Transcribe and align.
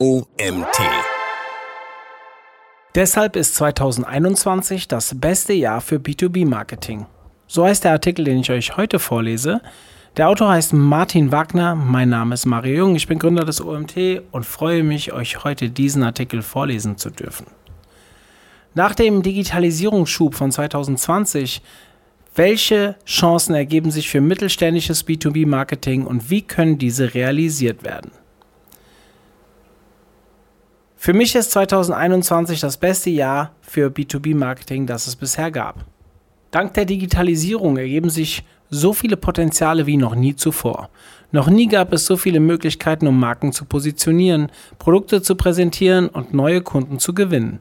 OMT. 0.00 0.78
Deshalb 2.94 3.34
ist 3.34 3.56
2021 3.56 4.86
das 4.86 5.18
beste 5.18 5.52
Jahr 5.54 5.80
für 5.80 5.96
B2B-Marketing. 5.96 7.06
So 7.48 7.64
heißt 7.64 7.82
der 7.82 7.90
Artikel, 7.90 8.24
den 8.24 8.38
ich 8.38 8.48
euch 8.52 8.76
heute 8.76 9.00
vorlese. 9.00 9.60
Der 10.16 10.28
Autor 10.28 10.50
heißt 10.50 10.72
Martin 10.72 11.32
Wagner, 11.32 11.74
mein 11.74 12.10
Name 12.10 12.34
ist 12.34 12.46
Mario 12.46 12.76
Jung, 12.76 12.94
ich 12.94 13.08
bin 13.08 13.18
Gründer 13.18 13.44
des 13.44 13.60
OMT 13.60 14.22
und 14.30 14.46
freue 14.46 14.84
mich, 14.84 15.12
euch 15.12 15.42
heute 15.42 15.68
diesen 15.68 16.04
Artikel 16.04 16.42
vorlesen 16.42 16.96
zu 16.96 17.10
dürfen. 17.10 17.48
Nach 18.74 18.94
dem 18.94 19.24
Digitalisierungsschub 19.24 20.36
von 20.36 20.52
2020, 20.52 21.60
welche 22.36 22.94
Chancen 23.04 23.56
ergeben 23.56 23.90
sich 23.90 24.08
für 24.08 24.20
mittelständisches 24.20 25.04
B2B-Marketing 25.08 26.06
und 26.06 26.30
wie 26.30 26.42
können 26.42 26.78
diese 26.78 27.14
realisiert 27.14 27.82
werden? 27.82 28.12
Für 31.00 31.12
mich 31.12 31.36
ist 31.36 31.52
2021 31.52 32.58
das 32.58 32.76
beste 32.76 33.08
Jahr 33.08 33.52
für 33.60 33.88
B2B-Marketing, 33.88 34.84
das 34.84 35.06
es 35.06 35.14
bisher 35.14 35.52
gab. 35.52 35.84
Dank 36.50 36.74
der 36.74 36.86
Digitalisierung 36.86 37.76
ergeben 37.76 38.10
sich 38.10 38.42
so 38.68 38.92
viele 38.92 39.16
Potenziale 39.16 39.86
wie 39.86 39.96
noch 39.96 40.16
nie 40.16 40.34
zuvor. 40.34 40.90
Noch 41.30 41.48
nie 41.48 41.68
gab 41.68 41.92
es 41.92 42.04
so 42.04 42.16
viele 42.16 42.40
Möglichkeiten, 42.40 43.06
um 43.06 43.18
Marken 43.18 43.52
zu 43.52 43.64
positionieren, 43.64 44.50
Produkte 44.80 45.22
zu 45.22 45.36
präsentieren 45.36 46.08
und 46.08 46.34
neue 46.34 46.62
Kunden 46.62 46.98
zu 46.98 47.14
gewinnen. 47.14 47.60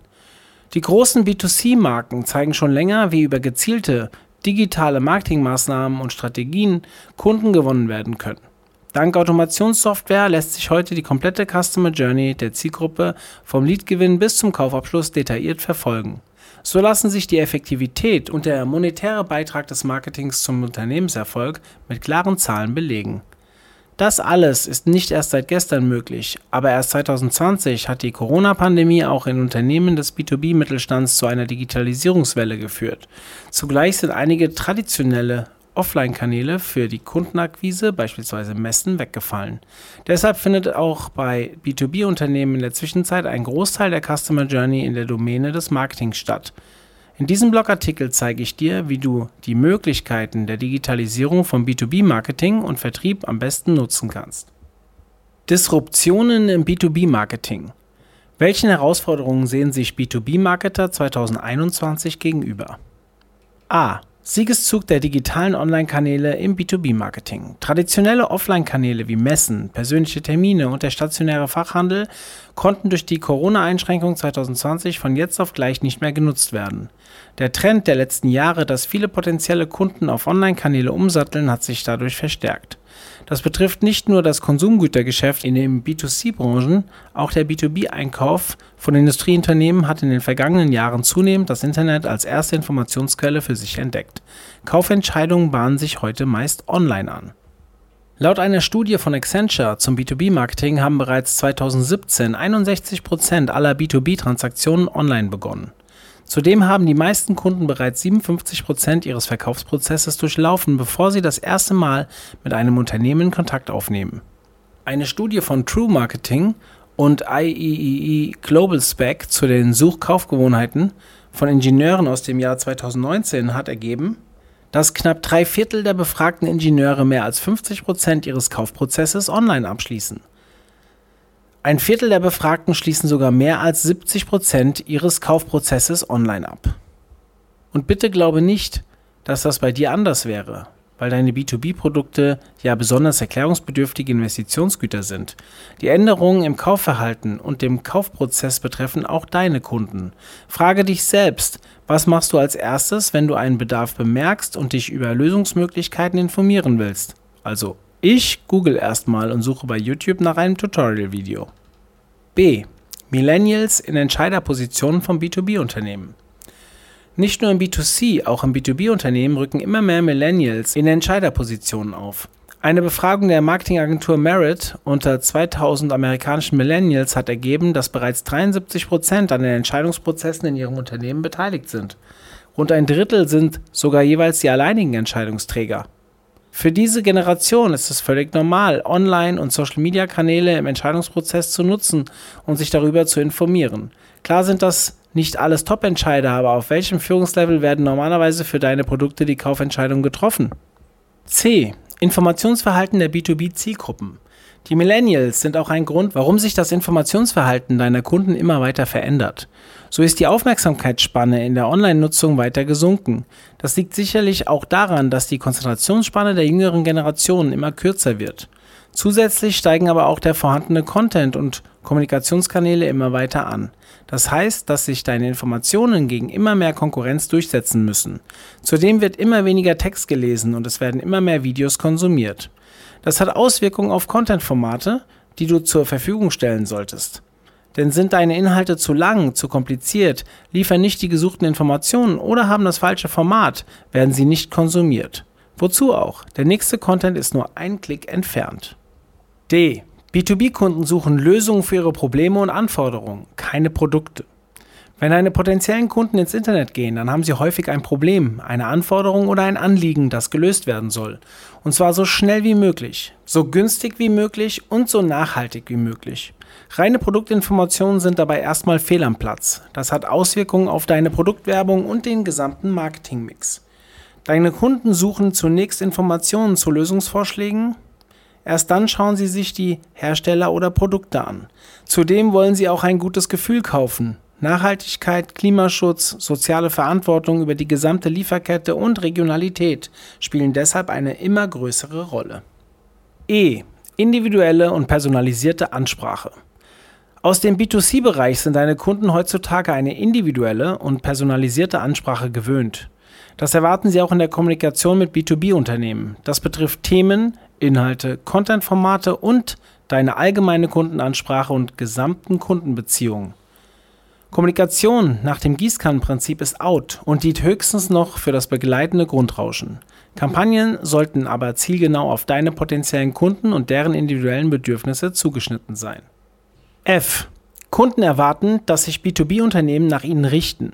Die 0.73 0.81
großen 0.81 1.23
B2C-Marken 1.23 2.25
zeigen 2.25 2.55
schon 2.55 2.71
länger, 2.71 3.11
wie 3.11 3.21
über 3.21 3.39
gezielte 3.39 4.09
digitale 4.47 4.99
Marketingmaßnahmen 4.99 6.01
und 6.01 6.11
Strategien 6.11 6.81
Kunden 7.17 7.53
gewonnen 7.53 7.87
werden 7.87 8.17
können. 8.17 8.46
Dank 8.97 9.15
Automationssoftware 9.15 10.27
lässt 10.27 10.55
sich 10.55 10.71
heute 10.71 10.95
die 10.95 11.03
komplette 11.03 11.45
Customer 11.45 11.91
Journey 11.91 12.33
der 12.33 12.51
Zielgruppe 12.51 13.13
vom 13.43 13.63
Leadgewinn 13.63 14.17
bis 14.17 14.37
zum 14.37 14.51
Kaufabschluss 14.51 15.11
detailliert 15.11 15.61
verfolgen. 15.61 16.19
So 16.63 16.79
lassen 16.81 17.11
sich 17.11 17.27
die 17.27 17.37
Effektivität 17.37 18.31
und 18.31 18.47
der 18.47 18.65
monetäre 18.65 19.23
Beitrag 19.23 19.67
des 19.67 19.83
Marketings 19.83 20.41
zum 20.41 20.63
Unternehmenserfolg 20.63 21.61
mit 21.87 22.01
klaren 22.01 22.39
Zahlen 22.39 22.73
belegen. 22.73 23.21
Das 23.97 24.19
alles 24.19 24.65
ist 24.65 24.87
nicht 24.87 25.11
erst 25.11 25.29
seit 25.29 25.47
gestern 25.47 25.87
möglich, 25.87 26.39
aber 26.49 26.71
erst 26.71 26.89
2020 26.89 27.89
hat 27.89 28.01
die 28.01 28.11
Corona-Pandemie 28.11 29.05
auch 29.05 29.27
in 29.27 29.39
Unternehmen 29.39 29.95
des 29.95 30.17
B2B-Mittelstands 30.17 31.17
zu 31.17 31.27
einer 31.27 31.45
Digitalisierungswelle 31.45 32.57
geführt. 32.57 33.07
Zugleich 33.51 33.97
sind 33.97 34.09
einige 34.09 34.55
traditionelle 34.55 35.49
Offline-Kanäle 35.77 36.59
für 36.59 36.87
die 36.87 36.99
Kundenakquise, 36.99 37.93
beispielsweise 37.93 38.55
Messen, 38.55 38.99
weggefallen. 38.99 39.59
Deshalb 40.07 40.37
findet 40.37 40.73
auch 40.73 41.09
bei 41.09 41.55
B2B-Unternehmen 41.65 42.55
in 42.55 42.61
der 42.61 42.73
Zwischenzeit 42.73 43.25
ein 43.25 43.43
Großteil 43.43 43.91
der 43.91 44.01
Customer 44.01 44.43
Journey 44.43 44.85
in 44.85 44.93
der 44.93 45.05
Domäne 45.05 45.51
des 45.51 45.71
Marketings 45.71 46.17
statt. 46.17 46.53
In 47.17 47.25
diesem 47.25 47.49
Blogartikel 47.49 48.11
zeige 48.11 48.43
ich 48.43 48.55
dir, 48.55 48.89
wie 48.89 48.99
du 48.99 49.29
die 49.45 49.55
Möglichkeiten 49.55 50.45
der 50.45 50.57
Digitalisierung 50.57 51.45
von 51.45 51.65
B2B-Marketing 51.65 52.61
und 52.61 52.79
Vertrieb 52.79 53.27
am 53.27 53.39
besten 53.39 53.73
nutzen 53.73 54.09
kannst. 54.09 54.51
Disruptionen 55.49 56.49
im 56.49 56.65
B2B-Marketing. 56.65 57.71
Welchen 58.37 58.69
Herausforderungen 58.69 59.47
sehen 59.47 59.71
sich 59.71 59.93
B2B-Marketer 59.93 60.91
2021 60.91 62.19
gegenüber? 62.19 62.77
A. 63.67 64.01
Siegeszug 64.29 64.85
der 64.85 64.99
digitalen 64.99 65.55
Online-Kanäle 65.55 66.35
im 66.35 66.57
B2B-Marketing. 66.57 67.55
Traditionelle 67.61 68.29
Offline-Kanäle 68.29 69.07
wie 69.07 69.15
Messen, 69.15 69.69
persönliche 69.69 70.21
Termine 70.21 70.67
und 70.67 70.83
der 70.83 70.89
stationäre 70.89 71.47
Fachhandel 71.47 72.09
konnten 72.53 72.89
durch 72.89 73.05
die 73.05 73.21
Corona-Einschränkung 73.21 74.17
2020 74.17 74.99
von 74.99 75.15
jetzt 75.15 75.39
auf 75.39 75.53
gleich 75.53 75.81
nicht 75.81 76.01
mehr 76.01 76.11
genutzt 76.11 76.51
werden. 76.51 76.89
Der 77.37 77.53
Trend 77.53 77.87
der 77.87 77.95
letzten 77.95 78.27
Jahre, 78.27 78.65
dass 78.65 78.85
viele 78.85 79.07
potenzielle 79.07 79.65
Kunden 79.65 80.09
auf 80.09 80.27
Online-Kanäle 80.27 80.91
umsatteln, 80.91 81.49
hat 81.49 81.63
sich 81.63 81.85
dadurch 81.85 82.17
verstärkt. 82.17 82.77
Das 83.27 83.41
betrifft 83.41 83.83
nicht 83.83 84.07
nur 84.07 84.23
das 84.23 84.39
Konsumgütergeschäft 84.39 85.43
in 85.43 85.53
den 85.53 85.83
B2C-Branchen, 85.83 86.85
auch 87.13 87.33
der 87.33 87.45
B2B-Einkauf 87.45 88.57
von 88.77 88.95
Industrieunternehmen 88.95 89.85
hat 89.85 90.01
in 90.01 90.09
den 90.09 90.21
vergangenen 90.21 90.71
Jahren 90.71 91.03
zunehmend 91.03 91.49
das 91.49 91.63
Internet 91.63 92.05
als 92.05 92.23
erste 92.23 92.55
Informationsquelle 92.55 93.41
für 93.41 93.57
sich 93.57 93.79
entdeckt. 93.79 94.21
Kaufentscheidungen 94.63 95.51
bahnen 95.51 95.77
sich 95.77 96.01
heute 96.01 96.25
meist 96.25 96.69
online 96.69 97.11
an. 97.11 97.33
Laut 98.17 98.39
einer 98.39 98.61
Studie 98.61 98.97
von 98.97 99.13
Accenture 99.13 99.77
zum 99.77 99.97
B2B-Marketing 99.97 100.79
haben 100.79 100.97
bereits 100.97 101.35
2017 101.35 102.33
61 102.33 103.03
Prozent 103.03 103.51
aller 103.51 103.73
B2B-Transaktionen 103.73 104.87
online 104.87 105.27
begonnen. 105.27 105.71
Zudem 106.27 106.65
haben 106.65 106.85
die 106.85 106.93
meisten 106.93 107.35
Kunden 107.35 107.67
bereits 107.67 108.01
57 108.01 108.65
Prozent 108.65 109.05
ihres 109.05 109.25
Verkaufsprozesses 109.25 110.17
durchlaufen, 110.17 110.75
bevor 110.75 111.11
sie 111.11 111.21
das 111.21 111.37
erste 111.37 111.73
Mal 111.73 112.09
mit 112.43 112.53
einem 112.53 112.77
Unternehmen 112.77 113.31
Kontakt 113.31 113.71
aufnehmen. 113.71 114.21
Eine 114.83 115.05
Studie 115.05 115.39
von 115.39 115.65
True 115.65 115.89
Marketing 115.89 116.55
und 116.97 117.23
IEEE 117.29 118.33
Global 118.41 118.81
Spec 118.81 119.31
zu 119.31 119.47
den 119.47 119.73
Suchkaufgewohnheiten 119.73 120.91
von 121.31 121.47
Ingenieuren 121.47 122.09
aus 122.09 122.23
dem 122.23 122.39
Jahr 122.39 122.57
2019 122.57 123.53
hat 123.53 123.69
ergeben, 123.69 124.17
dass 124.71 124.93
knapp 124.93 125.21
drei 125.21 125.45
Viertel 125.45 125.81
der 125.81 125.93
befragten 125.93 126.45
Ingenieure 126.45 127.05
mehr 127.05 127.23
als 127.23 127.39
50 127.39 127.85
Prozent 127.85 128.25
ihres 128.25 128.49
Kaufprozesses 128.49 129.29
online 129.29 129.67
abschließen. 129.67 130.19
Ein 131.67 131.79
Viertel 131.79 132.07
der 132.07 132.21
Befragten 132.21 132.73
schließen 132.73 133.09
sogar 133.09 133.29
mehr 133.29 133.59
als 133.59 133.83
70 133.83 134.25
Prozent 134.25 134.87
ihres 134.87 135.19
Kaufprozesses 135.19 136.09
online 136.09 136.47
ab. 136.47 136.75
Und 137.73 137.87
bitte 137.87 138.09
glaube 138.09 138.41
nicht, 138.41 138.85
dass 139.25 139.41
das 139.41 139.59
bei 139.59 139.73
dir 139.73 139.91
anders 139.91 140.25
wäre, 140.25 140.69
weil 140.97 141.09
deine 141.09 141.31
B2B-Produkte 141.31 142.39
ja 142.63 142.73
besonders 142.75 143.19
erklärungsbedürftige 143.19 144.13
Investitionsgüter 144.13 145.03
sind. 145.03 145.35
Die 145.81 145.89
Änderungen 145.89 146.45
im 146.45 146.55
Kaufverhalten 146.55 147.37
und 147.37 147.61
dem 147.61 147.83
Kaufprozess 147.83 148.61
betreffen 148.61 149.05
auch 149.05 149.25
deine 149.25 149.59
Kunden. 149.59 150.13
Frage 150.47 150.85
dich 150.85 151.03
selbst, 151.03 151.59
was 151.85 152.07
machst 152.07 152.31
du 152.31 152.37
als 152.37 152.55
erstes, 152.55 153.13
wenn 153.13 153.27
du 153.27 153.35
einen 153.35 153.57
Bedarf 153.57 153.93
bemerkst 153.93 154.55
und 154.55 154.71
dich 154.71 154.89
über 154.89 155.13
Lösungsmöglichkeiten 155.13 156.17
informieren 156.17 156.79
willst? 156.79 157.15
Also 157.43 157.75
ich 158.09 158.47
google 158.47 158.77
erstmal 158.77 159.33
und 159.33 159.41
suche 159.41 159.67
bei 159.67 159.75
YouTube 159.75 160.21
nach 160.21 160.37
einem 160.37 160.55
Tutorial-Video. 160.55 161.47
B. 162.35 162.63
Millennials 163.09 163.81
in 163.81 163.97
Entscheiderpositionen 163.97 165.01
von 165.01 165.19
B2B-Unternehmen. 165.19 166.15
Nicht 167.17 167.41
nur 167.41 167.51
im 167.51 167.59
B2C, 167.59 168.25
auch 168.25 168.45
im 168.45 168.53
B2B-Unternehmen 168.53 169.35
rücken 169.35 169.59
immer 169.59 169.81
mehr 169.81 170.01
Millennials 170.01 170.77
in 170.77 170.87
Entscheiderpositionen 170.87 171.93
auf. 171.93 172.29
Eine 172.61 172.81
Befragung 172.81 173.27
der 173.27 173.41
Marketingagentur 173.41 174.15
Merit 174.15 174.77
unter 174.85 175.19
2000 175.19 175.91
amerikanischen 175.91 176.55
Millennials 176.55 177.17
hat 177.17 177.27
ergeben, 177.27 177.73
dass 177.73 177.89
bereits 177.89 178.23
73 178.23 178.87
Prozent 178.87 179.33
an 179.33 179.41
den 179.41 179.51
Entscheidungsprozessen 179.51 180.47
in 180.47 180.55
ihrem 180.55 180.77
Unternehmen 180.77 181.21
beteiligt 181.21 181.67
sind. 181.67 181.97
Rund 182.57 182.71
ein 182.71 182.85
Drittel 182.85 183.27
sind 183.27 183.59
sogar 183.73 184.01
jeweils 184.01 184.39
die 184.39 184.49
alleinigen 184.49 184.93
Entscheidungsträger. 184.93 185.87
Für 186.59 186.71
diese 186.71 187.03
Generation 187.03 187.71
ist 187.75 187.91
es 187.91 188.01
völlig 188.01 188.33
normal, 188.33 188.81
Online- 188.83 189.39
und 189.39 189.53
Social-Media-Kanäle 189.53 190.57
im 190.57 190.65
Entscheidungsprozess 190.65 191.51
zu 191.51 191.61
nutzen 191.61 192.05
und 192.47 192.55
sich 192.55 192.71
darüber 192.71 193.05
zu 193.05 193.21
informieren. 193.21 193.91
Klar 194.23 194.43
sind 194.43 194.63
das 194.63 194.97
nicht 195.13 195.37
alles 195.37 195.65
Top-Entscheider, 195.65 196.31
aber 196.31 196.53
auf 196.53 196.71
welchem 196.71 196.99
Führungslevel 196.99 197.61
werden 197.61 197.85
normalerweise 197.85 198.43
für 198.43 198.57
deine 198.57 198.83
Produkte 198.83 199.27
die 199.27 199.35
Kaufentscheidungen 199.35 200.01
getroffen? 200.01 200.49
C. 201.25 201.75
Informationsverhalten 201.99 202.97
der 202.97 203.11
B2B-Zielgruppen. 203.11 204.17
Die 204.69 204.75
Millennials 204.75 205.39
sind 205.39 205.55
auch 205.55 205.69
ein 205.69 205.85
Grund, 205.85 206.13
warum 206.13 206.39
sich 206.39 206.53
das 206.53 206.73
Informationsverhalten 206.73 207.77
deiner 207.77 208.01
Kunden 208.01 208.35
immer 208.35 208.59
weiter 208.59 208.85
verändert. 208.85 209.47
So 209.89 210.03
ist 210.03 210.19
die 210.19 210.27
Aufmerksamkeitsspanne 210.27 211.45
in 211.45 211.55
der 211.55 211.69
Online-Nutzung 211.69 212.37
weiter 212.37 212.65
gesunken. 212.65 213.25
Das 213.59 213.77
liegt 213.77 213.93
sicherlich 213.93 214.49
auch 214.49 214.65
daran, 214.65 215.09
dass 215.09 215.27
die 215.27 215.37
Konzentrationsspanne 215.37 216.35
der 216.35 216.45
jüngeren 216.45 216.83
Generationen 216.83 217.53
immer 217.53 217.71
kürzer 217.71 218.19
wird. 218.19 218.49
Zusätzlich 218.91 219.55
steigen 219.55 219.89
aber 219.89 220.07
auch 220.07 220.19
der 220.19 220.33
vorhandene 220.33 220.83
Content 220.83 221.37
und 221.37 221.63
Kommunikationskanäle 221.83 222.87
immer 222.87 223.13
weiter 223.13 223.47
an. 223.47 223.71
Das 224.07 224.31
heißt, 224.31 224.69
dass 224.69 224.83
sich 224.83 225.03
deine 225.03 225.29
Informationen 225.29 226.09
gegen 226.09 226.27
immer 226.27 226.55
mehr 226.55 226.73
Konkurrenz 226.73 227.29
durchsetzen 227.29 227.85
müssen. 227.85 228.19
Zudem 228.63 228.99
wird 228.99 229.15
immer 229.15 229.45
weniger 229.45 229.77
Text 229.77 230.09
gelesen 230.09 230.55
und 230.55 230.67
es 230.67 230.81
werden 230.81 230.99
immer 230.99 231.21
mehr 231.21 231.43
Videos 231.43 231.77
konsumiert. 231.77 232.49
Das 233.07 233.21
hat 233.21 233.37
Auswirkungen 233.37 233.89
auf 233.89 234.07
Content-Formate, 234.07 235.05
die 235.39 235.47
du 235.47 235.59
zur 235.59 235.85
Verfügung 235.85 236.29
stellen 236.29 236.65
solltest. 236.65 237.23
Denn 237.77 237.89
sind 237.89 238.11
deine 238.11 238.37
Inhalte 238.37 238.75
zu 238.75 238.91
lang, 238.91 239.33
zu 239.33 239.47
kompliziert, 239.47 240.25
liefern 240.51 240.81
nicht 240.81 241.01
die 241.01 241.07
gesuchten 241.07 241.47
Informationen 241.47 242.17
oder 242.19 242.49
haben 242.49 242.65
das 242.65 242.79
falsche 242.79 243.07
Format, 243.07 243.63
werden 243.93 244.13
sie 244.13 244.25
nicht 244.25 244.51
konsumiert. 244.51 245.23
Wozu 245.55 245.93
auch? 245.95 246.25
Der 246.35 246.43
nächste 246.43 246.77
Content 246.77 247.17
ist 247.17 247.33
nur 247.33 247.49
ein 247.55 247.79
Klick 247.79 248.11
entfernt. 248.11 248.75
D. 249.53 249.83
B2B-Kunden 250.13 250.83
suchen 250.85 251.17
Lösungen 251.17 251.63
für 251.63 251.75
ihre 251.75 251.93
Probleme 251.93 252.41
und 252.41 252.49
Anforderungen, 252.49 253.25
keine 253.37 253.69
Produkte. 253.69 254.25
Wenn 254.99 255.11
deine 255.11 255.29
potenziellen 255.29 255.89
Kunden 255.89 256.17
ins 256.17 256.33
Internet 256.33 256.73
gehen, 256.73 256.95
dann 256.95 257.11
haben 257.11 257.23
sie 257.23 257.33
häufig 257.33 257.69
ein 257.69 257.83
Problem, 257.83 258.41
eine 258.43 258.65
Anforderung 258.65 259.27
oder 259.27 259.43
ein 259.43 259.55
Anliegen, 259.55 260.09
das 260.09 260.31
gelöst 260.31 260.65
werden 260.65 260.89
soll. 260.89 261.19
Und 261.63 261.73
zwar 261.73 261.93
so 261.93 262.03
schnell 262.03 262.43
wie 262.43 262.55
möglich, 262.55 263.13
so 263.23 263.45
günstig 263.45 263.99
wie 263.99 264.09
möglich 264.09 264.71
und 264.71 264.89
so 264.89 265.03
nachhaltig 265.03 265.65
wie 265.67 265.75
möglich. 265.75 266.33
Reine 266.71 266.97
Produktinformationen 266.97 267.99
sind 267.99 268.17
dabei 268.17 268.39
erstmal 268.39 268.79
fehl 268.79 269.03
am 269.03 269.17
Platz. 269.17 269.61
Das 269.71 269.91
hat 269.91 270.05
Auswirkungen 270.05 270.67
auf 270.67 270.87
deine 270.87 271.11
Produktwerbung 271.11 271.85
und 271.85 272.07
den 272.07 272.23
gesamten 272.23 272.71
Marketingmix. 272.71 273.63
Deine 274.23 274.51
Kunden 274.51 274.95
suchen 274.95 275.31
zunächst 275.31 275.83
Informationen 275.83 276.57
zu 276.57 276.71
Lösungsvorschlägen. 276.71 277.75
Erst 278.43 278.71
dann 278.71 278.87
schauen 278.87 279.15
sie 279.15 279.27
sich 279.27 279.53
die 279.53 279.79
Hersteller 279.93 280.51
oder 280.51 280.71
Produkte 280.71 281.25
an. 281.25 281.47
Zudem 281.85 282.33
wollen 282.33 282.55
sie 282.55 282.67
auch 282.67 282.83
ein 282.83 282.97
gutes 282.97 283.29
Gefühl 283.29 283.61
kaufen, 283.61 284.17
Nachhaltigkeit, 284.39 285.33
Klimaschutz, 285.33 286.15
soziale 286.19 286.69
Verantwortung 286.69 287.41
über 287.41 287.55
die 287.55 287.67
gesamte 287.67 288.07
Lieferkette 288.07 288.75
und 288.75 289.01
Regionalität 289.01 289.89
spielen 290.19 290.53
deshalb 290.53 290.91
eine 290.91 291.19
immer 291.19 291.47
größere 291.47 292.03
Rolle. 292.03 292.43
E. 293.27 293.63
Individuelle 293.95 294.71
und 294.71 294.85
personalisierte 294.85 295.73
Ansprache. 295.73 296.31
Aus 297.23 297.39
dem 297.39 297.57
B2C-Bereich 297.57 298.39
sind 298.39 298.55
deine 298.55 298.75
Kunden 298.75 299.11
heutzutage 299.11 299.73
eine 299.73 299.97
individuelle 299.97 300.77
und 300.77 301.01
personalisierte 301.01 301.79
Ansprache 301.79 302.29
gewöhnt. 302.29 302.91
Das 303.37 303.55
erwarten 303.55 303.89
sie 303.89 304.01
auch 304.01 304.11
in 304.11 304.19
der 304.19 304.29
Kommunikation 304.29 304.99
mit 304.99 305.13
B2B-Unternehmen. 305.13 306.15
Das 306.23 306.39
betrifft 306.41 306.83
Themen, 306.83 307.37
Inhalte, 307.59 308.17
Content-Formate 308.17 309.17
und 309.17 309.55
deine 309.87 310.17
allgemeine 310.17 310.67
Kundenansprache 310.67 311.51
und 311.51 311.75
gesamten 311.77 312.37
Kundenbeziehungen. 312.37 313.33
Kommunikation 314.31 315.19
nach 315.23 315.39
dem 315.39 315.55
Gießkannenprinzip 315.55 316.41
ist 316.41 316.59
out 316.59 317.01
und 317.05 317.23
dient 317.23 317.43
höchstens 317.43 317.89
noch 317.89 318.17
für 318.17 318.31
das 318.31 318.47
begleitende 318.47 319.05
Grundrauschen. 319.05 319.79
Kampagnen 320.15 320.77
sollten 320.81 321.27
aber 321.27 321.55
zielgenau 321.55 322.11
auf 322.11 322.25
deine 322.25 322.51
potenziellen 322.51 323.13
Kunden 323.13 323.53
und 323.53 323.69
deren 323.69 323.93
individuellen 323.93 324.49
Bedürfnisse 324.49 325.13
zugeschnitten 325.13 325.75
sein. 325.75 326.01
F. 326.83 327.29
Kunden 327.69 328.01
erwarten, 328.01 328.61
dass 328.65 328.85
sich 328.85 328.99
B2B-Unternehmen 328.99 329.87
nach 329.87 330.03
ihnen 330.03 330.25
richten. 330.25 330.73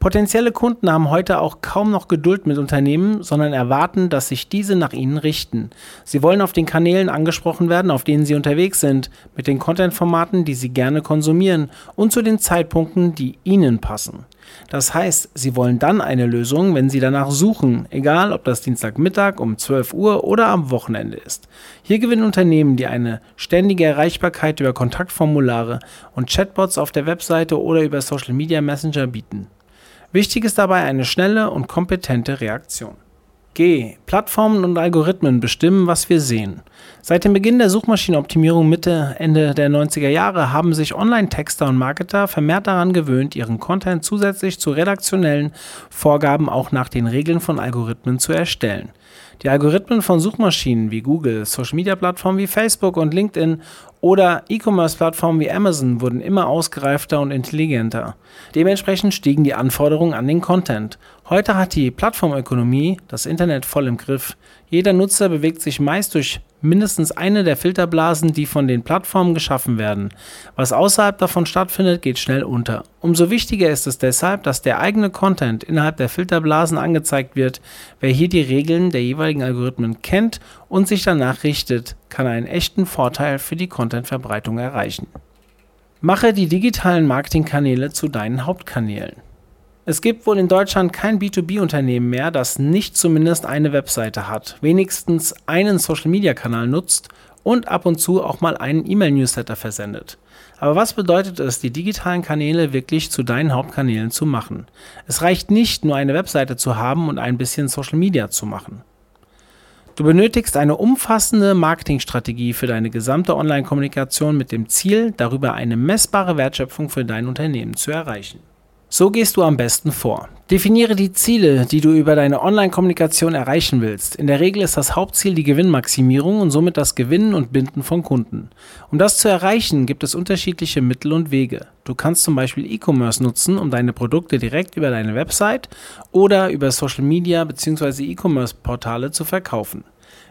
Potenzielle 0.00 0.50
Kunden 0.50 0.90
haben 0.90 1.10
heute 1.10 1.42
auch 1.42 1.58
kaum 1.60 1.90
noch 1.90 2.08
Geduld 2.08 2.46
mit 2.46 2.56
Unternehmen, 2.56 3.22
sondern 3.22 3.52
erwarten, 3.52 4.08
dass 4.08 4.28
sich 4.28 4.48
diese 4.48 4.74
nach 4.74 4.94
ihnen 4.94 5.18
richten. 5.18 5.68
Sie 6.04 6.22
wollen 6.22 6.40
auf 6.40 6.54
den 6.54 6.64
Kanälen 6.64 7.10
angesprochen 7.10 7.68
werden, 7.68 7.90
auf 7.90 8.02
denen 8.02 8.24
sie 8.24 8.34
unterwegs 8.34 8.80
sind, 8.80 9.10
mit 9.36 9.46
den 9.46 9.58
Content-Formaten, 9.58 10.46
die 10.46 10.54
sie 10.54 10.70
gerne 10.70 11.02
konsumieren 11.02 11.68
und 11.96 12.12
zu 12.12 12.22
den 12.22 12.38
Zeitpunkten, 12.38 13.14
die 13.14 13.36
ihnen 13.44 13.80
passen. 13.80 14.24
Das 14.70 14.94
heißt, 14.94 15.32
sie 15.34 15.54
wollen 15.54 15.78
dann 15.78 16.00
eine 16.00 16.24
Lösung, 16.24 16.74
wenn 16.74 16.88
sie 16.88 17.00
danach 17.00 17.30
suchen, 17.30 17.86
egal 17.90 18.32
ob 18.32 18.44
das 18.44 18.62
Dienstagmittag 18.62 19.38
um 19.38 19.58
12 19.58 19.92
Uhr 19.92 20.24
oder 20.24 20.46
am 20.46 20.70
Wochenende 20.70 21.18
ist. 21.18 21.46
Hier 21.82 21.98
gewinnen 21.98 22.24
Unternehmen, 22.24 22.76
die 22.76 22.86
eine 22.86 23.20
ständige 23.36 23.84
Erreichbarkeit 23.84 24.60
über 24.60 24.72
Kontaktformulare 24.72 25.78
und 26.14 26.30
Chatbots 26.30 26.78
auf 26.78 26.90
der 26.90 27.04
Webseite 27.04 27.60
oder 27.60 27.82
über 27.82 28.00
Social 28.00 28.32
Media 28.32 28.62
Messenger 28.62 29.06
bieten. 29.06 29.48
Wichtig 30.12 30.44
ist 30.44 30.58
dabei 30.58 30.82
eine 30.82 31.04
schnelle 31.04 31.50
und 31.50 31.68
kompetente 31.68 32.40
Reaktion. 32.40 32.96
G. 33.54 33.96
Plattformen 34.06 34.64
und 34.64 34.78
Algorithmen 34.78 35.38
bestimmen, 35.38 35.86
was 35.86 36.08
wir 36.08 36.20
sehen. 36.20 36.62
Seit 37.02 37.24
dem 37.24 37.32
Beginn 37.32 37.58
der 37.58 37.70
Suchmaschinenoptimierung 37.70 38.68
Mitte, 38.68 39.16
Ende 39.18 39.54
der 39.54 39.68
90er 39.68 40.08
Jahre 40.08 40.52
haben 40.52 40.72
sich 40.72 40.94
Online-Texter 40.94 41.68
und 41.68 41.76
Marketer 41.76 42.26
vermehrt 42.26 42.66
daran 42.66 42.92
gewöhnt, 42.92 43.36
ihren 43.36 43.60
Content 43.60 44.04
zusätzlich 44.04 44.58
zu 44.58 44.70
redaktionellen 44.70 45.52
Vorgaben 45.90 46.48
auch 46.48 46.72
nach 46.72 46.88
den 46.88 47.06
Regeln 47.06 47.40
von 47.40 47.58
Algorithmen 47.58 48.18
zu 48.18 48.32
erstellen. 48.32 48.90
Die 49.42 49.48
Algorithmen 49.48 50.02
von 50.02 50.20
Suchmaschinen 50.20 50.90
wie 50.90 51.02
Google, 51.02 51.44
Social-Media-Plattformen 51.44 52.38
wie 52.38 52.46
Facebook 52.46 52.96
und 52.96 53.14
LinkedIn 53.14 53.62
oder 54.00 54.44
E-Commerce-Plattformen 54.48 55.40
wie 55.40 55.50
Amazon 55.50 56.00
wurden 56.00 56.20
immer 56.20 56.46
ausgereifter 56.46 57.20
und 57.20 57.30
intelligenter. 57.30 58.16
Dementsprechend 58.54 59.12
stiegen 59.14 59.44
die 59.44 59.54
Anforderungen 59.54 60.14
an 60.14 60.26
den 60.26 60.40
Content. 60.40 60.98
Heute 61.28 61.56
hat 61.56 61.74
die 61.74 61.90
Plattformökonomie 61.90 62.98
das 63.08 63.26
Internet 63.26 63.66
voll 63.66 63.86
im 63.86 63.96
Griff. 63.96 64.36
Jeder 64.70 64.92
Nutzer 64.92 65.28
bewegt 65.28 65.60
sich 65.60 65.80
meist 65.80 66.14
durch 66.14 66.40
mindestens 66.60 67.10
eine 67.10 67.42
der 67.42 67.56
Filterblasen, 67.56 68.32
die 68.32 68.46
von 68.46 68.68
den 68.68 68.82
Plattformen 68.82 69.34
geschaffen 69.34 69.78
werden. 69.78 70.10
Was 70.54 70.72
außerhalb 70.72 71.18
davon 71.18 71.44
stattfindet, 71.44 72.02
geht 72.02 72.20
schnell 72.20 72.44
unter. 72.44 72.84
Umso 73.00 73.30
wichtiger 73.30 73.68
ist 73.68 73.88
es 73.88 73.98
deshalb, 73.98 74.44
dass 74.44 74.62
der 74.62 74.78
eigene 74.78 75.10
Content 75.10 75.64
innerhalb 75.64 75.96
der 75.96 76.08
Filterblasen 76.08 76.78
angezeigt 76.78 77.34
wird. 77.34 77.60
Wer 77.98 78.10
hier 78.10 78.28
die 78.28 78.42
Regeln 78.42 78.90
der 78.90 79.02
jeweiligen 79.02 79.42
Algorithmen 79.42 80.02
kennt 80.02 80.38
und 80.68 80.86
sich 80.86 81.02
danach 81.02 81.42
richtet, 81.42 81.96
kann 82.08 82.28
einen 82.28 82.46
echten 82.46 82.86
Vorteil 82.86 83.40
für 83.40 83.56
die 83.56 83.68
Contentverbreitung 83.68 84.58
erreichen. 84.58 85.08
Mache 86.00 86.32
die 86.32 86.46
digitalen 86.46 87.08
Marketingkanäle 87.08 87.90
zu 87.90 88.06
deinen 88.06 88.46
Hauptkanälen. 88.46 89.16
Es 89.86 90.02
gibt 90.02 90.26
wohl 90.26 90.38
in 90.38 90.48
Deutschland 90.48 90.92
kein 90.92 91.18
B2B-Unternehmen 91.18 92.10
mehr, 92.10 92.30
das 92.30 92.58
nicht 92.58 92.98
zumindest 92.98 93.46
eine 93.46 93.72
Webseite 93.72 94.28
hat, 94.28 94.58
wenigstens 94.60 95.34
einen 95.46 95.78
Social-Media-Kanal 95.78 96.66
nutzt 96.66 97.08
und 97.42 97.68
ab 97.68 97.86
und 97.86 97.98
zu 97.98 98.22
auch 98.22 98.42
mal 98.42 98.58
einen 98.58 98.88
E-Mail-Newsletter 98.88 99.56
versendet. 99.56 100.18
Aber 100.58 100.76
was 100.76 100.92
bedeutet 100.92 101.40
es, 101.40 101.60
die 101.60 101.70
digitalen 101.70 102.20
Kanäle 102.20 102.74
wirklich 102.74 103.10
zu 103.10 103.22
deinen 103.22 103.54
Hauptkanälen 103.54 104.10
zu 104.10 104.26
machen? 104.26 104.66
Es 105.06 105.22
reicht 105.22 105.50
nicht, 105.50 105.86
nur 105.86 105.96
eine 105.96 106.12
Webseite 106.12 106.56
zu 106.56 106.76
haben 106.76 107.08
und 107.08 107.18
ein 107.18 107.38
bisschen 107.38 107.68
Social 107.68 107.98
Media 107.98 108.28
zu 108.28 108.44
machen. 108.44 108.82
Du 109.96 110.04
benötigst 110.04 110.58
eine 110.58 110.76
umfassende 110.76 111.54
Marketingstrategie 111.54 112.52
für 112.52 112.66
deine 112.66 112.90
gesamte 112.90 113.34
Online-Kommunikation 113.34 114.36
mit 114.36 114.52
dem 114.52 114.68
Ziel, 114.68 115.14
darüber 115.16 115.54
eine 115.54 115.76
messbare 115.76 116.36
Wertschöpfung 116.36 116.90
für 116.90 117.06
dein 117.06 117.26
Unternehmen 117.26 117.74
zu 117.74 117.90
erreichen. 117.90 118.40
So 118.92 119.12
gehst 119.12 119.36
du 119.36 119.44
am 119.44 119.56
besten 119.56 119.92
vor. 119.92 120.28
Definiere 120.50 120.96
die 120.96 121.12
Ziele, 121.12 121.64
die 121.64 121.80
du 121.80 121.92
über 121.92 122.16
deine 122.16 122.42
Online-Kommunikation 122.42 123.36
erreichen 123.36 123.82
willst. 123.82 124.16
In 124.16 124.26
der 124.26 124.40
Regel 124.40 124.64
ist 124.64 124.76
das 124.76 124.96
Hauptziel 124.96 125.36
die 125.36 125.44
Gewinnmaximierung 125.44 126.40
und 126.40 126.50
somit 126.50 126.76
das 126.76 126.96
Gewinnen 126.96 127.34
und 127.34 127.52
Binden 127.52 127.84
von 127.84 128.02
Kunden. 128.02 128.50
Um 128.90 128.98
das 128.98 129.18
zu 129.18 129.28
erreichen, 129.28 129.86
gibt 129.86 130.02
es 130.02 130.16
unterschiedliche 130.16 130.82
Mittel 130.82 131.12
und 131.12 131.30
Wege. 131.30 131.68
Du 131.84 131.94
kannst 131.94 132.24
zum 132.24 132.34
Beispiel 132.34 132.66
E-Commerce 132.66 133.22
nutzen, 133.22 133.58
um 133.58 133.70
deine 133.70 133.92
Produkte 133.92 134.40
direkt 134.40 134.76
über 134.76 134.90
deine 134.90 135.14
Website 135.14 135.68
oder 136.10 136.50
über 136.50 136.72
Social 136.72 137.04
Media 137.04 137.44
bzw. 137.44 138.02
E-Commerce-Portale 138.02 139.12
zu 139.12 139.24
verkaufen. 139.24 139.84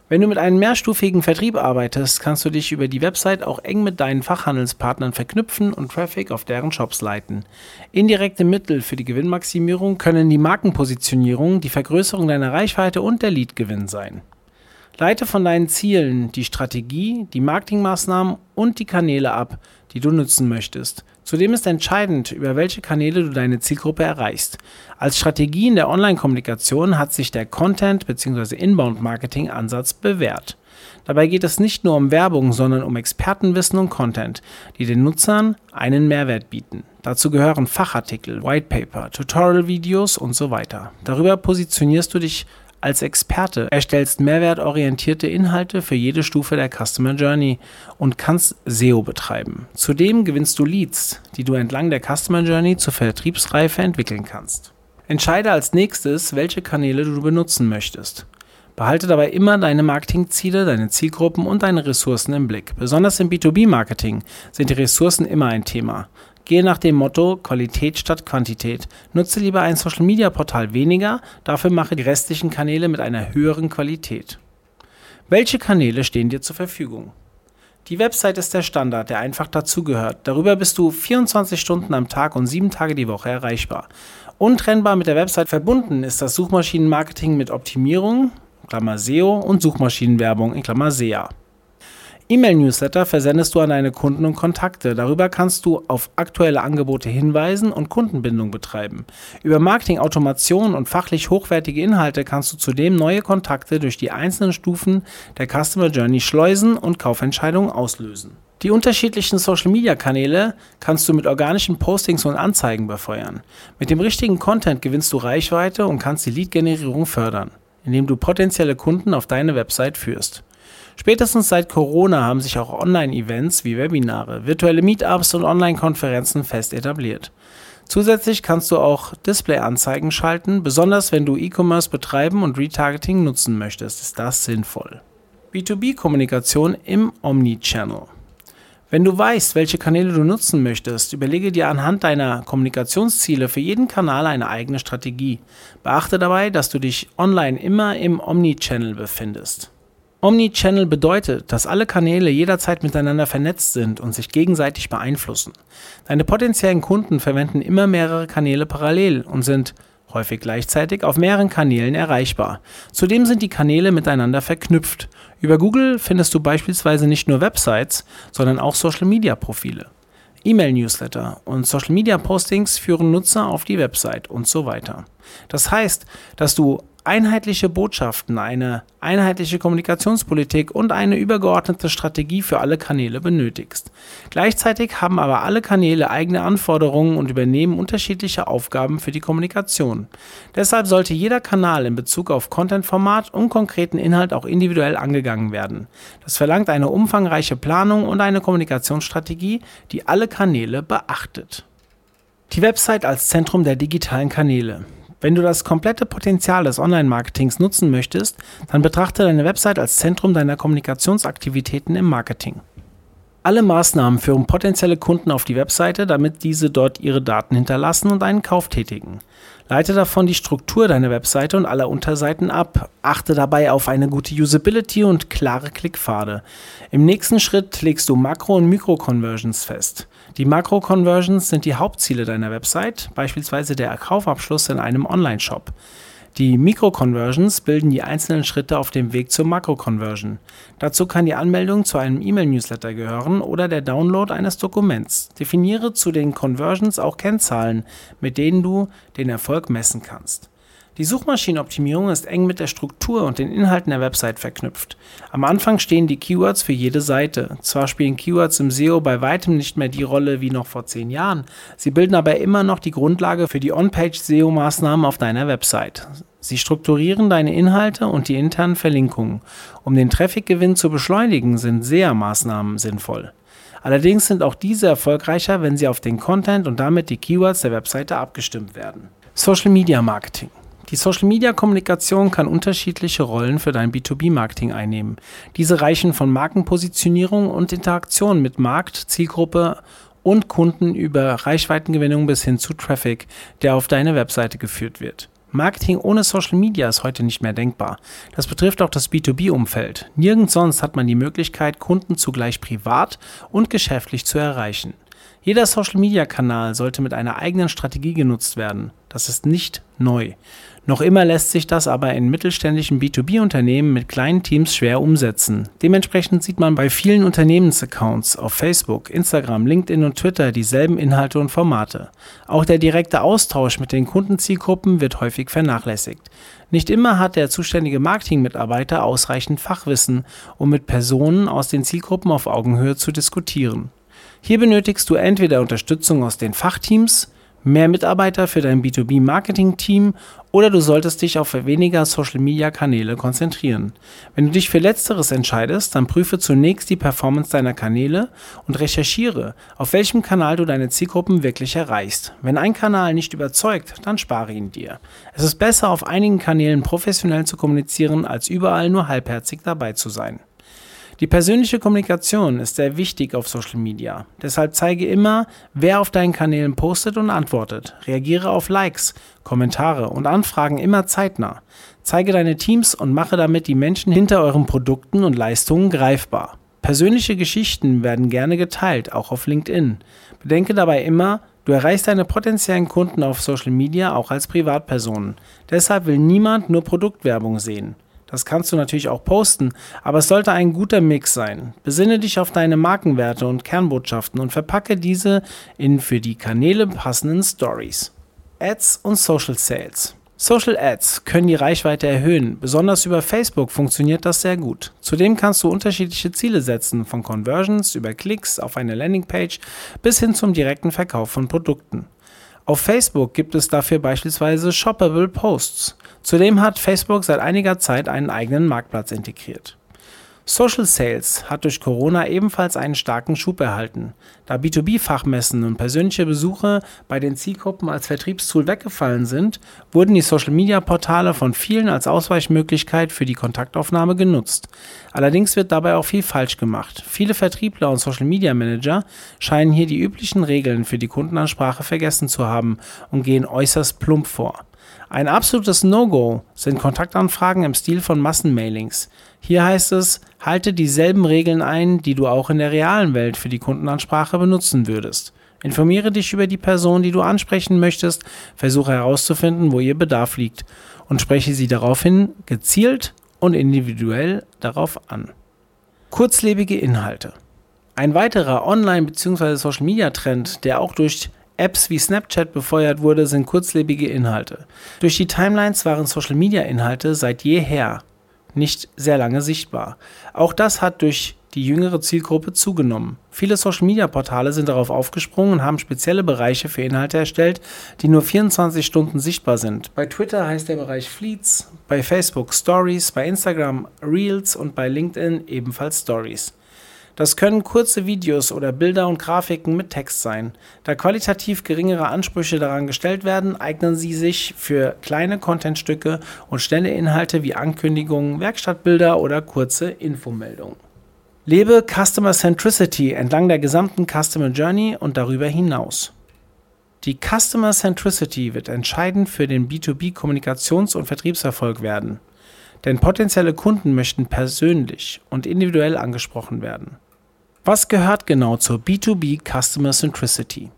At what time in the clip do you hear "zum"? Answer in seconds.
410.33-410.53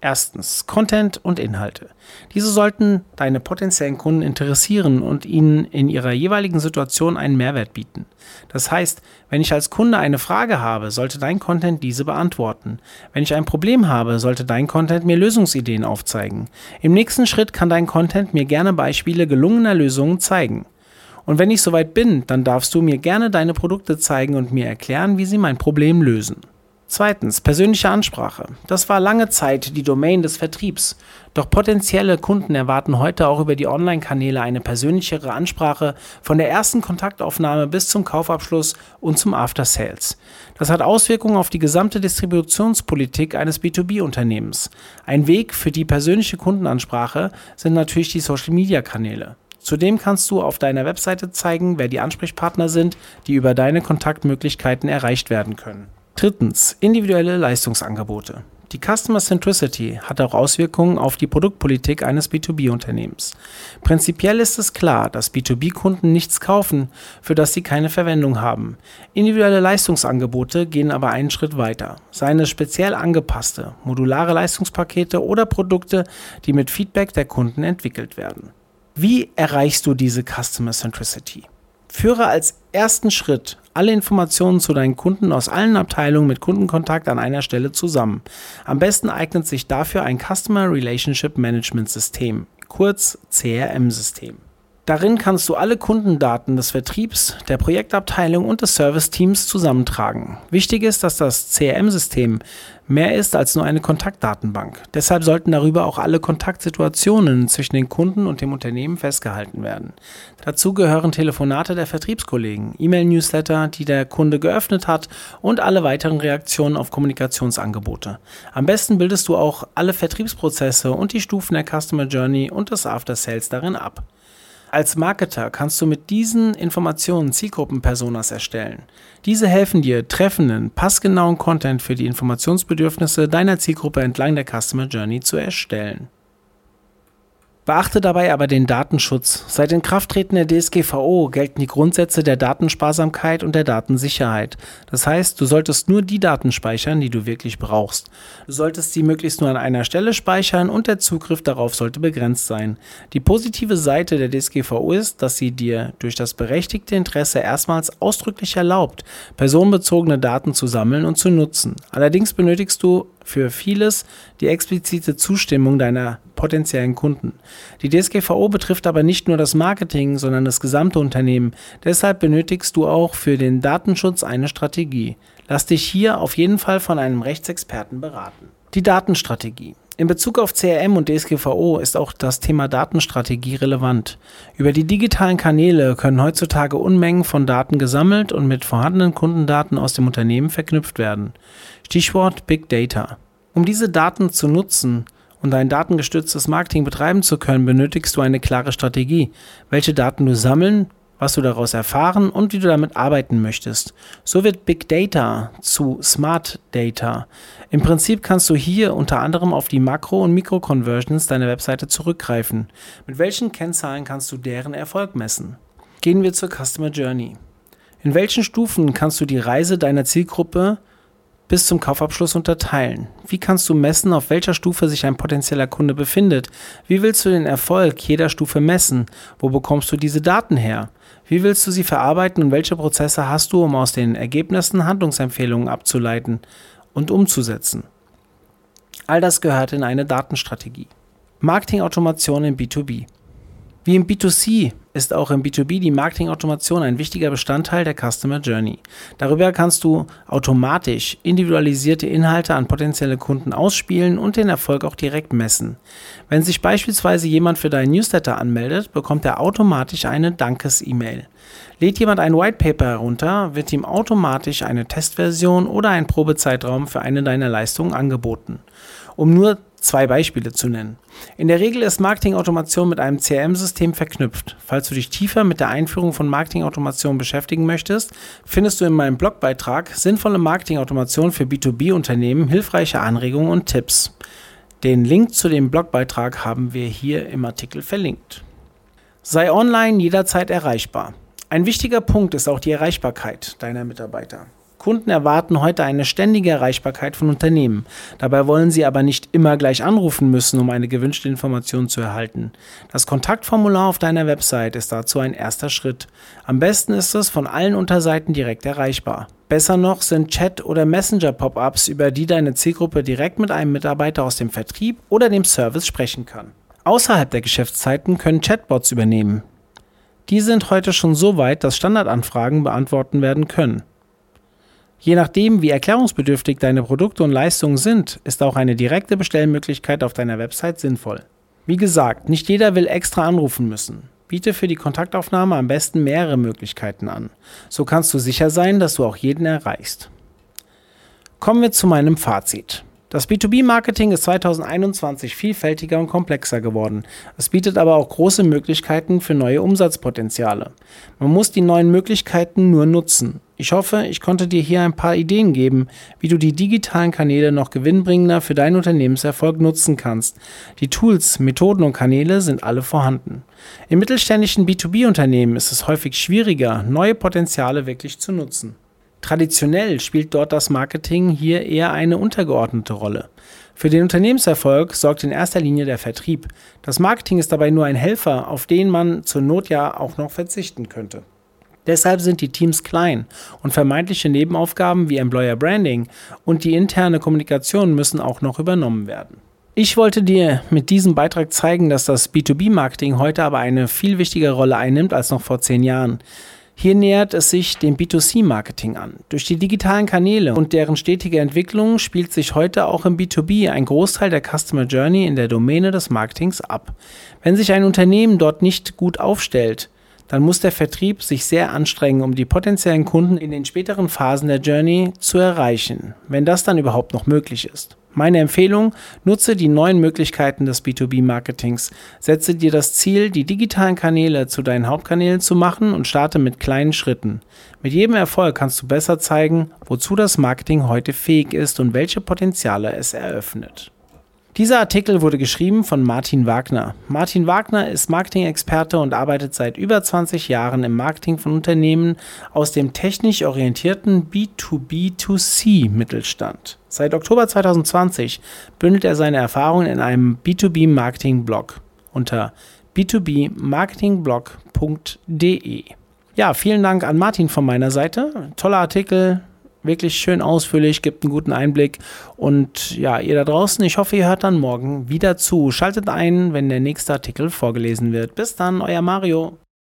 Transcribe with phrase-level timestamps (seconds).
[0.00, 1.90] Erstens Content und Inhalte.
[2.32, 8.06] Diese sollten deine potenziellen Kunden interessieren und ihnen in ihrer jeweiligen Situation einen Mehrwert bieten.
[8.48, 12.78] Das heißt, wenn ich als Kunde eine Frage habe, sollte dein Content diese beantworten.
[13.12, 16.48] Wenn ich ein Problem habe, sollte dein Content mir Lösungsideen aufzeigen.
[16.80, 20.64] Im nächsten Schritt kann dein Content mir gerne Beispiele gelungener Lösungen zeigen.
[21.28, 24.64] Und wenn ich soweit bin, dann darfst du mir gerne deine Produkte zeigen und mir
[24.64, 26.36] erklären, wie sie mein Problem lösen.
[26.86, 28.46] Zweitens, persönliche Ansprache.
[28.66, 30.96] Das war lange Zeit die Domain des Vertriebs.
[31.34, 36.80] Doch potenzielle Kunden erwarten heute auch über die Online-Kanäle eine persönlichere Ansprache von der ersten
[36.80, 40.16] Kontaktaufnahme bis zum Kaufabschluss und zum After Sales.
[40.56, 44.70] Das hat Auswirkungen auf die gesamte Distributionspolitik eines B2B-Unternehmens.
[45.04, 49.36] Ein Weg für die persönliche Kundenansprache sind natürlich die Social-Media-Kanäle.
[49.58, 54.88] Zudem kannst du auf deiner Webseite zeigen, wer die Ansprechpartner sind, die über deine Kontaktmöglichkeiten
[54.88, 55.88] erreicht werden können.
[56.14, 58.42] Drittens, individuelle Leistungsangebote.
[58.72, 63.32] Die Customer Centricity hat auch Auswirkungen auf die Produktpolitik eines B2B-Unternehmens.
[63.82, 66.90] Prinzipiell ist es klar, dass B2B-Kunden nichts kaufen,
[67.22, 68.76] für das sie keine Verwendung haben.
[69.14, 71.96] Individuelle Leistungsangebote gehen aber einen Schritt weiter.
[72.10, 76.04] Seien es speziell angepasste, modulare Leistungspakete oder Produkte,
[76.44, 78.50] die mit Feedback der Kunden entwickelt werden.
[79.00, 81.44] Wie erreichst du diese Customer Centricity?
[81.88, 87.20] Führe als ersten Schritt alle Informationen zu deinen Kunden aus allen Abteilungen mit Kundenkontakt an
[87.20, 88.22] einer Stelle zusammen.
[88.64, 94.38] Am besten eignet sich dafür ein Customer Relationship Management System, kurz CRM-System.
[94.88, 100.38] Darin kannst du alle Kundendaten des Vertriebs, der Projektabteilung und des Serviceteams zusammentragen.
[100.50, 102.38] Wichtig ist, dass das CRM-System
[102.86, 104.80] mehr ist als nur eine Kontaktdatenbank.
[104.94, 109.92] Deshalb sollten darüber auch alle Kontaktsituationen zwischen den Kunden und dem Unternehmen festgehalten werden.
[110.42, 115.10] Dazu gehören Telefonate der Vertriebskollegen, E-Mail-Newsletter, die der Kunde geöffnet hat
[115.42, 118.20] und alle weiteren Reaktionen auf Kommunikationsangebote.
[118.54, 122.86] Am besten bildest du auch alle Vertriebsprozesse und die Stufen der Customer Journey und des
[122.86, 124.02] After Sales darin ab.
[124.70, 128.82] Als Marketer kannst du mit diesen Informationen Zielgruppenpersonas erstellen.
[129.24, 135.20] Diese helfen dir, treffenden, passgenauen Content für die Informationsbedürfnisse deiner Zielgruppe entlang der Customer Journey
[135.20, 136.08] zu erstellen.
[137.68, 139.44] Beachte dabei aber den Datenschutz.
[139.46, 144.56] Seit Inkrafttreten der DSGVO gelten die Grundsätze der Datensparsamkeit und der Datensicherheit.
[144.90, 148.08] Das heißt, du solltest nur die Daten speichern, die du wirklich brauchst.
[148.46, 152.46] Du solltest sie möglichst nur an einer Stelle speichern und der Zugriff darauf sollte begrenzt
[152.46, 152.78] sein.
[153.12, 158.56] Die positive Seite der DSGVO ist, dass sie dir durch das berechtigte Interesse erstmals ausdrücklich
[158.56, 159.04] erlaubt,
[159.36, 161.76] personenbezogene Daten zu sammeln und zu nutzen.
[161.90, 164.06] Allerdings benötigst du für vieles
[164.40, 167.34] die explizite Zustimmung deiner potenziellen Kunden.
[167.82, 171.52] Die DSGVO betrifft aber nicht nur das Marketing, sondern das gesamte Unternehmen.
[171.84, 175.16] Deshalb benötigst du auch für den Datenschutz eine Strategie.
[175.48, 178.50] Lass dich hier auf jeden Fall von einem Rechtsexperten beraten.
[178.74, 179.74] Die Datenstrategie.
[179.96, 184.16] In Bezug auf CRM und DSGVO ist auch das Thema Datenstrategie relevant.
[184.56, 189.94] Über die digitalen Kanäle können heutzutage Unmengen von Daten gesammelt und mit vorhandenen Kundendaten aus
[189.94, 191.32] dem Unternehmen verknüpft werden.
[191.84, 193.16] Stichwort Big Data.
[193.54, 195.06] Um diese Daten zu nutzen
[195.42, 199.30] und ein datengestütztes Marketing betreiben zu können, benötigst du eine klare Strategie,
[199.70, 203.92] welche Daten du sammeln, was du daraus erfahren und wie du damit arbeiten möchtest.
[204.24, 207.26] So wird Big Data zu Smart Data.
[207.70, 212.68] Im Prinzip kannst du hier unter anderem auf die Makro- und Mikro-Conversions deiner Webseite zurückgreifen.
[213.06, 215.56] Mit welchen Kennzahlen kannst du deren Erfolg messen?
[216.00, 217.36] Gehen wir zur Customer Journey.
[218.04, 220.78] In welchen Stufen kannst du die Reise deiner Zielgruppe
[221.48, 223.08] bis zum Kaufabschluss unterteilen?
[223.26, 226.48] Wie kannst du messen, auf welcher Stufe sich ein potenzieller Kunde befindet?
[226.86, 229.06] Wie willst du den Erfolg jeder Stufe messen?
[229.38, 230.90] Wo bekommst du diese Daten her?
[231.26, 235.68] Wie willst du sie verarbeiten und welche Prozesse hast du, um aus den Ergebnissen Handlungsempfehlungen
[235.68, 236.40] abzuleiten
[236.92, 237.84] und umzusetzen?
[239.06, 240.86] All das gehört in eine Datenstrategie.
[241.40, 243.06] Marketingautomation im B2B.
[243.84, 248.80] Wie im B2C ist auch im B2B die Marketingautomation ein wichtiger Bestandteil der Customer Journey.
[249.16, 255.32] Darüber kannst du automatisch individualisierte Inhalte an potenzielle Kunden ausspielen und den Erfolg auch direkt
[255.32, 255.76] messen.
[256.28, 261.28] Wenn sich beispielsweise jemand für deinen Newsletter anmeldet, bekommt er automatisch eine Dankes-E-Mail.
[261.78, 267.02] Lädt jemand ein White Paper herunter, wird ihm automatisch eine Testversion oder ein Probezeitraum für
[267.02, 268.58] eine deiner Leistungen angeboten.
[269.14, 270.98] Um nur zwei Beispiele zu nennen.
[271.36, 274.56] In der Regel ist Marketingautomation mit einem CRM-System verknüpft.
[274.64, 278.12] Falls du dich tiefer mit der Einführung von Marketingautomation beschäftigen möchtest,
[278.44, 284.16] findest du in meinem Blogbeitrag Sinnvolle Marketingautomation für B2B-Unternehmen, hilfreiche Anregungen und Tipps.
[284.84, 288.42] Den Link zu dem Blogbeitrag haben wir hier im Artikel verlinkt.
[289.22, 291.14] Sei online jederzeit erreichbar.
[291.50, 294.46] Ein wichtiger Punkt ist auch die Erreichbarkeit deiner Mitarbeiter.
[294.88, 297.84] Kunden erwarten heute eine ständige Erreichbarkeit von Unternehmen.
[298.16, 302.52] Dabei wollen sie aber nicht immer gleich anrufen müssen, um eine gewünschte Information zu erhalten.
[302.90, 306.06] Das Kontaktformular auf deiner Website ist dazu ein erster Schritt.
[306.46, 309.28] Am besten ist es von allen Unterseiten direkt erreichbar.
[309.50, 314.36] Besser noch sind Chat- oder Messenger-Pop-ups, über die deine Zielgruppe direkt mit einem Mitarbeiter aus
[314.36, 316.52] dem Vertrieb oder dem Service sprechen kann.
[316.84, 319.42] Außerhalb der Geschäftszeiten können Chatbots übernehmen.
[320.30, 323.82] Die sind heute schon so weit, dass Standardanfragen beantworten werden können.
[325.00, 330.12] Je nachdem, wie erklärungsbedürftig deine Produkte und Leistungen sind, ist auch eine direkte Bestellmöglichkeit auf
[330.12, 331.22] deiner Website sinnvoll.
[331.66, 334.04] Wie gesagt, nicht jeder will extra anrufen müssen.
[334.26, 337.30] Biete für die Kontaktaufnahme am besten mehrere Möglichkeiten an.
[337.68, 340.10] So kannst du sicher sein, dass du auch jeden erreichst.
[341.38, 342.84] Kommen wir zu meinem Fazit.
[343.10, 347.04] Das B2B-Marketing ist 2021 vielfältiger und komplexer geworden.
[347.38, 350.72] Es bietet aber auch große Möglichkeiten für neue Umsatzpotenziale.
[351.18, 353.40] Man muss die neuen Möglichkeiten nur nutzen.
[353.60, 355.88] Ich hoffe, ich konnte dir hier ein paar Ideen geben,
[356.20, 360.36] wie du die digitalen Kanäle noch gewinnbringender für deinen Unternehmenserfolg nutzen kannst.
[360.78, 363.42] Die Tools, Methoden und Kanäle sind alle vorhanden.
[363.88, 368.76] In mittelständischen B2B-Unternehmen ist es häufig schwieriger, neue Potenziale wirklich zu nutzen.
[369.22, 373.28] Traditionell spielt dort das Marketing hier eher eine untergeordnete Rolle.
[373.74, 376.46] Für den Unternehmenserfolg sorgt in erster Linie der Vertrieb.
[376.82, 380.30] Das Marketing ist dabei nur ein Helfer, auf den man zur Not ja auch noch
[380.30, 381.24] verzichten könnte.
[381.88, 383.26] Deshalb sind die Teams klein
[383.62, 386.06] und vermeintliche Nebenaufgaben wie Employer Branding
[386.44, 389.38] und die interne Kommunikation müssen auch noch übernommen werden.
[389.74, 394.52] Ich wollte dir mit diesem Beitrag zeigen, dass das B2B-Marketing heute aber eine viel wichtigere
[394.52, 396.18] Rolle einnimmt als noch vor zehn Jahren.
[396.74, 399.14] Hier nähert es sich dem B2C-Marketing an.
[399.30, 403.84] Durch die digitalen Kanäle und deren stetige Entwicklung spielt sich heute auch im B2B ein
[403.84, 406.94] Großteil der Customer Journey in der Domäne des Marketings ab.
[407.42, 409.90] Wenn sich ein Unternehmen dort nicht gut aufstellt,
[410.28, 414.48] dann muss der Vertrieb sich sehr anstrengen, um die potenziellen Kunden in den späteren Phasen
[414.48, 417.96] der Journey zu erreichen, wenn das dann überhaupt noch möglich ist.
[418.14, 421.92] Meine Empfehlung, nutze die neuen Möglichkeiten des B2B-Marketings.
[422.18, 426.58] Setze dir das Ziel, die digitalen Kanäle zu deinen Hauptkanälen zu machen und starte mit
[426.58, 427.42] kleinen Schritten.
[427.82, 432.20] Mit jedem Erfolg kannst du besser zeigen, wozu das Marketing heute fähig ist und welche
[432.20, 433.92] Potenziale es eröffnet.
[434.58, 436.96] Dieser Artikel wurde geschrieben von Martin Wagner.
[437.06, 442.16] Martin Wagner ist Marketing-Experte und arbeitet seit über 20 Jahren im Marketing von Unternehmen
[442.52, 446.76] aus dem technisch orientierten B2B2C-Mittelstand.
[446.88, 448.40] Seit Oktober 2020
[448.80, 451.80] bündelt er seine Erfahrungen in einem B2B-Marketing-Blog
[452.12, 452.52] unter
[452.96, 455.84] b2bmarketingblog.de.
[456.34, 458.50] Ja, vielen Dank an Martin von meiner Seite.
[458.56, 459.42] Toller Artikel,
[459.88, 461.98] wirklich schön ausführlich, gibt einen guten Einblick.
[462.36, 465.72] Und ja, ihr da draußen, ich hoffe, ihr hört dann morgen wieder zu.
[465.72, 468.36] Schaltet ein, wenn der nächste Artikel vorgelesen wird.
[468.36, 469.58] Bis dann, euer Mario.